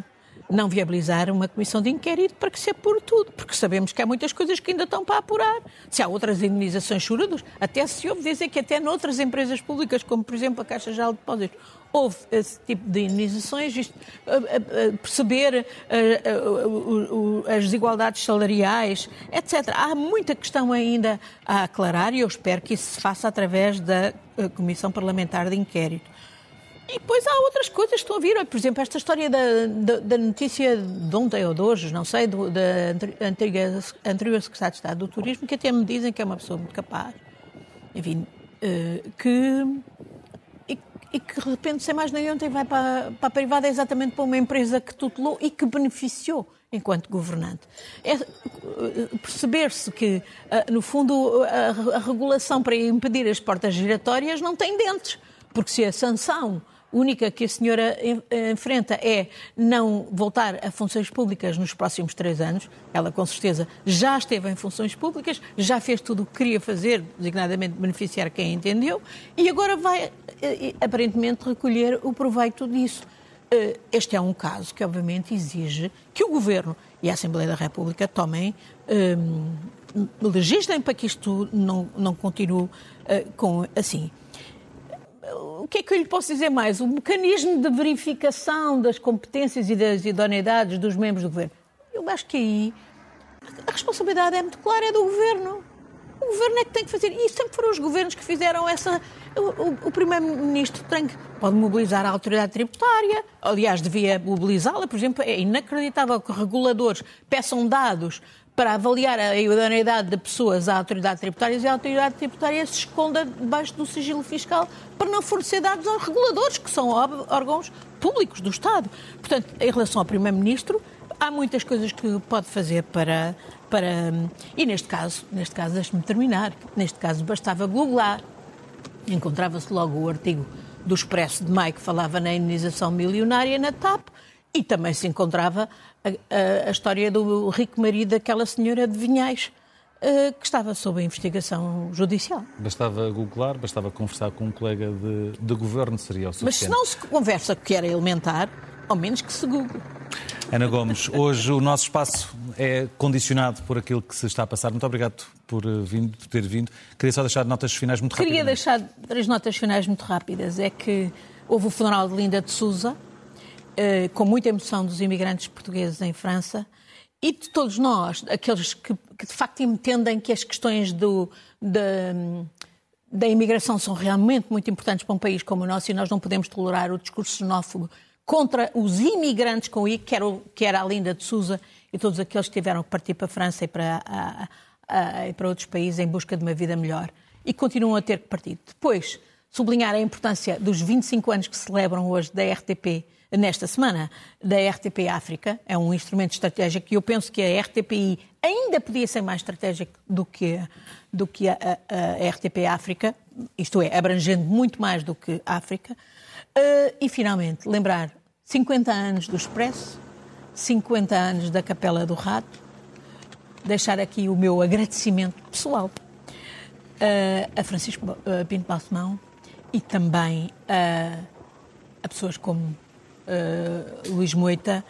não 0.49 0.69
viabilizar 0.69 1.29
uma 1.29 1.47
comissão 1.47 1.81
de 1.81 1.89
inquérito 1.89 2.35
para 2.35 2.49
que 2.49 2.59
se 2.59 2.69
apure 2.69 3.01
tudo, 3.01 3.31
porque 3.33 3.53
sabemos 3.53 3.91
que 3.91 4.01
há 4.01 4.05
muitas 4.05 4.31
coisas 4.31 4.59
que 4.59 4.71
ainda 4.71 4.83
estão 4.85 5.03
para 5.03 5.17
apurar. 5.17 5.61
Se 5.89 6.01
há 6.01 6.07
outras 6.07 6.41
indenizações 6.41 7.03
chorudas, 7.03 7.43
até 7.59 7.85
se 7.85 8.09
ouve 8.09 8.23
dizer 8.23 8.47
que 8.47 8.59
até 8.59 8.79
noutras 8.79 9.19
empresas 9.19 9.59
públicas, 9.59 10.03
como 10.03 10.23
por 10.23 10.33
exemplo 10.33 10.61
a 10.61 10.65
Caixa 10.65 10.93
Geral 10.93 11.11
de 11.11 11.19
Depósitos, 11.19 11.57
houve 11.91 12.17
esse 12.31 12.59
tipo 12.67 12.89
de 12.89 13.01
indenizações, 13.01 13.75
isto, 13.75 13.93
perceber 15.01 15.65
as 17.47 17.63
desigualdades 17.63 18.23
salariais, 18.23 19.09
etc. 19.31 19.73
Há 19.73 19.95
muita 19.95 20.35
questão 20.35 20.71
ainda 20.71 21.19
a 21.45 21.63
aclarar 21.63 22.13
e 22.13 22.19
eu 22.19 22.27
espero 22.27 22.61
que 22.61 22.73
isso 22.73 22.95
se 22.95 23.01
faça 23.01 23.27
através 23.27 23.79
da 23.79 24.13
Comissão 24.55 24.91
Parlamentar 24.91 25.49
de 25.49 25.55
Inquérito. 25.55 26.16
E 26.89 26.99
depois 26.99 27.27
há 27.27 27.39
outras 27.41 27.67
coisas 27.67 27.95
que 27.95 28.01
estão 28.01 28.15
a 28.15 28.19
vir. 28.19 28.45
Por 28.45 28.57
exemplo, 28.57 28.81
esta 28.81 28.97
história 28.97 29.29
da, 29.29 29.37
da, 29.67 29.99
da 29.99 30.17
notícia 30.17 30.77
de 30.77 31.15
ontem 31.15 31.45
ou 31.45 31.53
de 31.53 31.61
hoje, 31.61 31.93
não 31.93 32.05
sei, 32.05 32.27
do, 32.27 32.49
da 32.49 32.61
antiga, 33.21 33.83
anterior 34.05 34.41
secretária 34.41 34.71
de 34.71 34.77
Estado 34.77 34.97
do 34.99 35.07
Turismo, 35.07 35.45
que 35.45 35.55
até 35.55 35.71
me 35.71 35.83
dizem 35.83 36.13
que 36.13 36.21
é 36.21 36.25
uma 36.25 36.37
pessoa 36.37 36.57
muito 36.57 36.73
capaz. 36.73 37.13
Enfim, 37.93 38.25
uh, 38.63 39.11
que. 39.17 39.81
E, 40.69 40.79
e, 41.11 41.19
que 41.19 41.41
de 41.41 41.49
repente, 41.49 41.83
sem 41.83 41.93
mais 41.93 42.11
nem 42.11 42.31
ontem, 42.31 42.49
vai 42.49 42.63
para, 42.63 43.11
para 43.19 43.27
a 43.27 43.31
privada 43.31 43.67
exatamente 43.67 44.15
para 44.15 44.23
uma 44.23 44.37
empresa 44.37 44.79
que 44.79 44.95
tutelou 44.95 45.37
e 45.41 45.49
que 45.49 45.65
beneficiou 45.65 46.53
enquanto 46.71 47.09
governante. 47.09 47.61
É 48.03 48.13
eh, 48.13 48.17
perceber-se 49.21 49.91
que, 49.91 50.17
uh, 50.17 50.71
no 50.71 50.81
fundo, 50.81 51.43
a 51.43 51.97
regulação 51.99 52.63
para 52.63 52.75
impedir 52.75 53.27
as 53.27 53.39
portas 53.41 53.73
giratórias 53.73 54.39
não 54.39 54.55
tem 54.55 54.77
dentes. 54.77 55.19
Porque 55.53 55.71
se 55.71 55.83
a 55.83 55.91
sanção 55.91 56.61
única 56.91 57.29
que 57.29 57.43
a 57.43 57.49
senhora 57.49 57.97
enfrenta 58.51 58.95
é 58.95 59.27
não 59.55 60.07
voltar 60.11 60.65
a 60.65 60.71
funções 60.71 61.09
públicas 61.09 61.57
nos 61.57 61.73
próximos 61.73 62.13
três 62.13 62.39
anos. 62.39 62.69
Ela, 62.93 63.11
com 63.11 63.25
certeza, 63.25 63.67
já 63.85 64.17
esteve 64.17 64.49
em 64.49 64.55
funções 64.55 64.95
públicas, 64.95 65.41
já 65.57 65.79
fez 65.79 66.01
tudo 66.01 66.23
o 66.23 66.25
que 66.25 66.37
queria 66.37 66.59
fazer, 66.59 67.03
designadamente 67.17 67.75
beneficiar 67.77 68.29
quem 68.29 68.53
entendeu, 68.53 69.01
e 69.35 69.49
agora 69.49 69.75
vai, 69.75 70.05
eh, 70.05 70.11
eh, 70.41 70.75
aparentemente, 70.79 71.45
recolher 71.45 71.99
o 72.03 72.13
proveito 72.13 72.67
disso. 72.67 73.03
Eh, 73.51 73.79
este 73.91 74.15
é 74.15 74.21
um 74.21 74.33
caso 74.33 74.73
que, 74.73 74.83
obviamente, 74.83 75.33
exige 75.33 75.91
que 76.13 76.23
o 76.23 76.29
Governo 76.29 76.75
e 77.03 77.09
a 77.09 77.13
Assembleia 77.13 77.47
da 77.47 77.55
República 77.55 78.07
tomem, 78.07 78.55
legislem 80.21 80.81
para 80.81 80.93
que 80.93 81.05
isto 81.05 81.47
não, 81.53 81.87
não 81.95 82.15
continue 82.15 82.67
com 83.35 83.65
assim 83.75 84.09
o 85.67 85.69
que 85.69 85.79
é 85.79 85.83
que 85.83 85.93
eu 85.93 85.97
lhe 85.97 86.05
posso 86.05 86.31
dizer 86.31 86.49
mais? 86.49 86.79
O 86.79 86.87
mecanismo 86.87 87.61
de 87.61 87.69
verificação 87.69 88.81
das 88.81 88.97
competências 88.97 89.69
e 89.69 89.75
das 89.75 90.05
idoneidades 90.05 90.77
dos 90.77 90.95
membros 90.95 91.23
do 91.23 91.29
governo. 91.29 91.51
Eu 91.93 92.09
acho 92.09 92.25
que 92.25 92.37
aí 92.37 92.73
a 93.67 93.71
responsabilidade 93.73 94.37
é 94.37 94.41
muito 94.41 94.57
clara, 94.59 94.85
é 94.85 94.91
do 94.93 95.03
governo. 95.03 95.61
O 96.21 96.25
governo 96.25 96.59
é 96.59 96.63
que 96.63 96.71
tem 96.71 96.85
que 96.85 96.89
fazer. 96.89 97.11
E 97.11 97.27
sempre 97.27 97.53
foram 97.53 97.69
os 97.69 97.79
governos 97.79 98.15
que 98.15 98.23
fizeram 98.23 98.67
essa. 98.67 99.01
O, 99.35 99.41
o, 99.41 99.77
o 99.87 99.91
primeiro-ministro 99.91 100.85
tem 100.85 101.05
que. 101.05 101.17
Pode 101.37 101.57
mobilizar 101.57 102.05
a 102.05 102.11
autoridade 102.11 102.53
tributária, 102.53 103.25
aliás, 103.41 103.81
devia 103.81 104.17
mobilizá-la. 104.17 104.87
Por 104.87 104.95
exemplo, 104.95 105.21
é 105.21 105.37
inacreditável 105.37 106.21
que 106.21 106.31
reguladores 106.31 107.03
peçam 107.29 107.67
dados 107.67 108.21
para 108.57 108.73
avaliar 108.73 109.19
a 109.19 109.39
idoneidade 109.39 110.09
de 110.09 110.17
pessoas 110.17 110.67
à 110.67 110.79
autoridade 110.79 111.21
tributária 111.21 111.55
e 111.55 111.67
a 111.67 111.73
autoridade 111.73 112.15
tributária 112.15 112.65
se 112.65 112.79
esconda 112.79 113.23
debaixo 113.23 113.71
do 113.75 113.85
sigilo 113.85 114.23
fiscal 114.23 114.67
para 114.97 115.07
não 115.07 115.21
fornecer 115.21 115.61
dados 115.61 115.85
aos 115.85 116.01
reguladores, 116.01 116.57
que 116.57 116.71
são 116.71 116.89
órgãos 116.89 117.71
públicos 117.99 118.41
do 118.41 118.49
Estado. 118.49 118.89
Portanto, 119.19 119.45
em 119.59 119.71
relação 119.71 120.01
ao 120.01 120.05
Primeiro-Ministro, 120.05 120.81
há 121.19 121.29
muitas 121.29 121.63
coisas 121.63 121.91
que 121.91 122.19
pode 122.27 122.47
fazer 122.47 122.81
para, 122.81 123.35
para 123.69 124.11
e 124.57 124.65
neste 124.65 124.87
caso, 124.87 125.23
neste 125.31 125.53
caso 125.53 125.75
deixe-me 125.75 126.01
terminar, 126.01 126.51
neste 126.75 126.97
caso 126.97 127.23
bastava 127.23 127.67
googlar, 127.67 128.21
encontrava-se 129.07 129.71
logo 129.71 129.99
o 129.99 130.09
artigo 130.09 130.43
do 130.83 130.95
Expresso 130.95 131.43
de 131.43 131.51
Maio 131.51 131.75
que 131.75 131.81
falava 131.81 132.19
na 132.19 132.33
indenização 132.33 132.89
milionária 132.89 133.59
na 133.59 133.71
TAP 133.71 134.09
e 134.53 134.63
também 134.63 134.93
se 134.93 135.07
encontrava 135.07 135.69
a, 136.03 136.09
a, 136.09 136.67
a 136.67 136.71
história 136.71 137.11
do 137.11 137.49
rico 137.49 137.79
marido 137.79 138.09
daquela 138.09 138.45
senhora 138.45 138.87
de 138.87 138.97
Vinhais, 138.97 139.51
uh, 140.01 140.33
que 140.39 140.45
estava 140.45 140.73
sob 140.73 141.01
investigação 141.03 141.89
judicial. 141.93 142.43
Bastava 142.59 143.09
googlar, 143.09 143.57
bastava 143.57 143.91
conversar 143.91 144.31
com 144.31 144.45
um 144.45 144.51
colega 144.51 144.91
de, 144.91 145.33
de 145.39 145.53
governo, 145.53 145.97
seria 145.97 146.29
o 146.29 146.33
suficiente. 146.33 146.45
Mas 146.45 146.55
se 146.55 146.69
não 146.69 146.85
se 146.85 146.97
conversa, 147.07 147.55
que 147.55 147.75
era 147.75 147.85
elementar, 147.85 148.49
ao 148.87 148.95
menos 148.95 149.21
que 149.21 149.31
se 149.31 149.45
google. 149.45 149.81
Ana 150.51 150.67
Gomes, 150.67 151.09
hoje 151.09 151.51
o 151.51 151.59
nosso 151.59 151.83
espaço 151.83 152.33
é 152.57 152.87
condicionado 152.97 153.61
por 153.63 153.77
aquilo 153.77 154.01
que 154.01 154.15
se 154.15 154.25
está 154.27 154.43
a 154.43 154.47
passar. 154.47 154.71
Muito 154.71 154.85
obrigado 154.85 155.25
por, 155.45 155.65
eh, 155.65 155.81
vindo, 155.83 156.17
por 156.17 156.27
ter 156.27 156.41
vindo. 156.41 156.71
Queria 156.97 157.11
só 157.11 157.21
deixar 157.21 157.43
notas 157.43 157.75
finais 157.75 157.99
muito 157.99 158.13
rápidas. 158.13 158.29
Queria 158.29 158.45
deixar 158.45 158.81
três 159.07 159.27
notas 159.27 159.57
finais 159.57 159.85
muito 159.85 160.03
rápidas. 160.05 160.57
É 160.57 160.69
que 160.69 161.11
houve 161.49 161.67
o 161.67 161.69
funeral 161.69 162.07
de 162.07 162.15
Linda 162.15 162.41
de 162.41 162.49
Souza, 162.49 162.95
eh, 163.77 164.09
com 164.09 164.25
muita 164.25 164.49
emoção 164.49 164.83
dos 164.83 164.99
imigrantes 165.01 165.47
portugueses 165.47 166.01
em 166.01 166.11
França 166.11 166.65
e 167.21 167.31
de 167.31 167.49
todos 167.49 167.77
nós, 167.77 168.25
aqueles 168.27 168.73
que, 168.73 168.93
que 169.17 169.25
de 169.25 169.33
facto 169.33 169.61
entendem 169.61 170.19
que 170.19 170.31
as 170.33 170.43
questões 170.43 170.91
do, 170.91 171.29
da, 171.61 172.13
da 173.11 173.27
imigração 173.27 173.77
são 173.77 173.93
realmente 173.93 174.47
muito 174.49 174.69
importantes 174.69 175.05
para 175.05 175.15
um 175.15 175.19
país 175.19 175.43
como 175.43 175.63
o 175.63 175.67
nosso 175.67 175.91
e 175.91 175.93
nós 175.93 176.09
não 176.09 176.19
podemos 176.19 176.47
tolerar 176.47 176.91
o 176.91 176.97
discurso 176.97 177.37
xenófobo 177.37 177.87
contra 178.25 178.69
os 178.73 178.99
imigrantes 178.99 179.69
com 179.69 179.87
I, 179.87 179.97
que 179.97 180.15
era, 180.15 180.25
que 180.53 180.65
era 180.65 180.81
a 180.81 180.85
Linda 180.85 181.13
de 181.13 181.23
Souza 181.23 181.61
e 181.93 181.99
todos 181.99 182.19
aqueles 182.19 182.47
que 182.47 182.53
tiveram 182.53 182.83
que 182.83 182.89
partir 182.89 183.13
para 183.13 183.25
a 183.25 183.29
França 183.29 183.63
e 183.63 183.67
para, 183.67 184.01
a, 184.05 184.49
a, 184.87 185.27
e 185.29 185.33
para 185.33 185.47
outros 185.47 185.65
países 185.65 185.99
em 185.99 186.07
busca 186.07 186.35
de 186.35 186.43
uma 186.43 186.53
vida 186.53 186.75
melhor. 186.75 187.09
E 187.45 187.53
continuam 187.53 187.95
a 187.95 188.01
ter 188.01 188.19
que 188.19 188.27
partir. 188.27 188.59
Depois, 188.65 189.19
sublinhar 189.49 189.95
a 189.95 189.99
importância 189.99 190.59
dos 190.59 190.81
25 190.81 191.31
anos 191.31 191.47
que 191.47 191.55
celebram 191.55 192.09
hoje 192.09 192.31
da 192.33 192.43
RTP, 192.43 193.05
nesta 193.31 193.67
semana, 193.67 194.09
da 194.43 194.55
RTP 194.69 195.07
África. 195.09 195.59
É 195.65 195.77
um 195.77 195.93
instrumento 195.93 196.33
estratégico 196.33 196.87
e 196.91 196.95
eu 196.95 197.01
penso 197.01 197.31
que 197.31 197.41
a 197.41 197.61
RTPI 197.61 198.19
ainda 198.41 198.79
podia 198.79 199.07
ser 199.07 199.21
mais 199.21 199.41
estratégico 199.41 199.99
do 200.07 200.25
que, 200.25 200.59
do 201.11 201.27
que 201.27 201.49
a, 201.49 201.57
a, 201.57 202.25
a 202.25 202.29
RTP 202.29 202.65
África, 202.69 203.15
isto 203.57 203.81
é, 203.81 203.95
abrangendo 203.95 204.43
muito 204.43 204.81
mais 204.81 205.03
do 205.03 205.13
que 205.13 205.41
África. 205.45 205.93
Uh, 205.93 206.95
e, 206.99 207.09
finalmente, 207.09 207.67
lembrar 207.67 208.11
50 208.43 208.91
anos 208.91 209.27
do 209.27 209.35
Expresso, 209.35 209.99
50 210.55 211.15
anos 211.15 211.49
da 211.51 211.61
Capela 211.61 212.05
do 212.05 212.13
Rato, 212.13 212.59
deixar 213.63 213.99
aqui 213.99 214.27
o 214.29 214.35
meu 214.35 214.61
agradecimento 214.61 215.35
pessoal 215.51 215.91
uh, 216.97 217.51
a 217.55 217.63
Francisco 217.63 218.05
uh, 218.05 218.45
Pinto 218.47 218.67
Balsemão 218.67 219.19
e 219.71 219.81
também 219.81 220.49
a 222.01 222.07
pessoas 222.07 222.37
como 222.37 222.75
Luís 224.09 224.33
Moita 224.33 224.83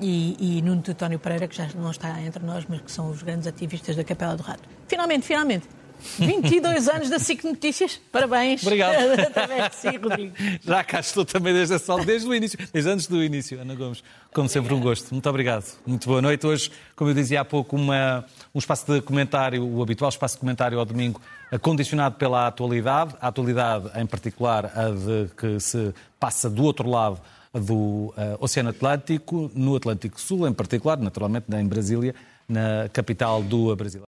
e, 0.00 0.58
e 0.58 0.62
Nuno 0.62 0.82
Teutónio 0.82 1.18
Pereira, 1.18 1.48
que 1.48 1.56
já 1.56 1.68
não 1.74 1.90
está 1.90 2.20
entre 2.22 2.44
nós, 2.44 2.64
mas 2.68 2.80
que 2.80 2.90
são 2.90 3.10
os 3.10 3.22
grandes 3.22 3.46
ativistas 3.46 3.96
da 3.96 4.04
Capela 4.04 4.36
do 4.36 4.42
Rato. 4.42 4.68
Finalmente, 4.86 5.26
finalmente, 5.26 5.66
22 6.18 6.88
anos 6.88 7.10
da 7.10 7.18
SIC 7.18 7.44
Notícias. 7.44 8.00
Parabéns. 8.12 8.62
Obrigado. 8.62 8.94
Através 9.20 9.70
de 9.70 9.76
si, 9.76 9.96
Rodrigo. 9.96 10.34
Já 10.64 10.84
cá 10.84 11.00
estou 11.00 11.24
também 11.24 11.52
desde 11.52 11.74
a 11.74 11.78
sala, 11.78 12.04
desde 12.04 12.28
o 12.28 12.34
início, 12.34 12.58
desde 12.72 12.90
antes 12.90 13.06
do 13.06 13.22
início, 13.22 13.60
Ana 13.60 13.74
Gomes. 13.74 14.02
Como 14.32 14.48
sempre, 14.48 14.72
um 14.72 14.80
gosto. 14.80 15.10
Muito 15.12 15.28
obrigado. 15.28 15.64
Muito 15.84 16.06
boa 16.06 16.22
noite. 16.22 16.46
Hoje, 16.46 16.70
como 16.94 17.10
eu 17.10 17.14
dizia 17.14 17.40
há 17.40 17.44
pouco, 17.44 17.74
uma, 17.74 18.24
um 18.54 18.58
espaço 18.58 18.92
de 18.92 19.00
comentário, 19.02 19.64
o 19.66 19.82
habitual 19.82 20.08
espaço 20.08 20.34
de 20.34 20.40
comentário 20.40 20.78
ao 20.78 20.84
domingo, 20.84 21.20
condicionado 21.60 22.14
pela 22.14 22.46
atualidade. 22.46 23.14
A 23.20 23.28
atualidade, 23.28 23.90
em 23.96 24.06
particular, 24.06 24.66
a 24.66 24.90
de 24.90 25.30
que 25.36 25.58
se 25.58 25.92
passa 26.20 26.48
do 26.48 26.62
outro 26.62 26.88
lado 26.88 27.20
do 27.52 27.74
uh, 27.74 28.14
Oceano 28.40 28.70
Atlântico, 28.70 29.50
no 29.54 29.76
Atlântico 29.76 30.20
Sul, 30.20 30.46
em 30.46 30.52
particular, 30.52 30.98
naturalmente, 30.98 31.46
em 31.52 31.66
Brasília, 31.66 32.14
na 32.48 32.88
capital 32.92 33.42
do 33.42 33.74
Brasil. 33.76 33.96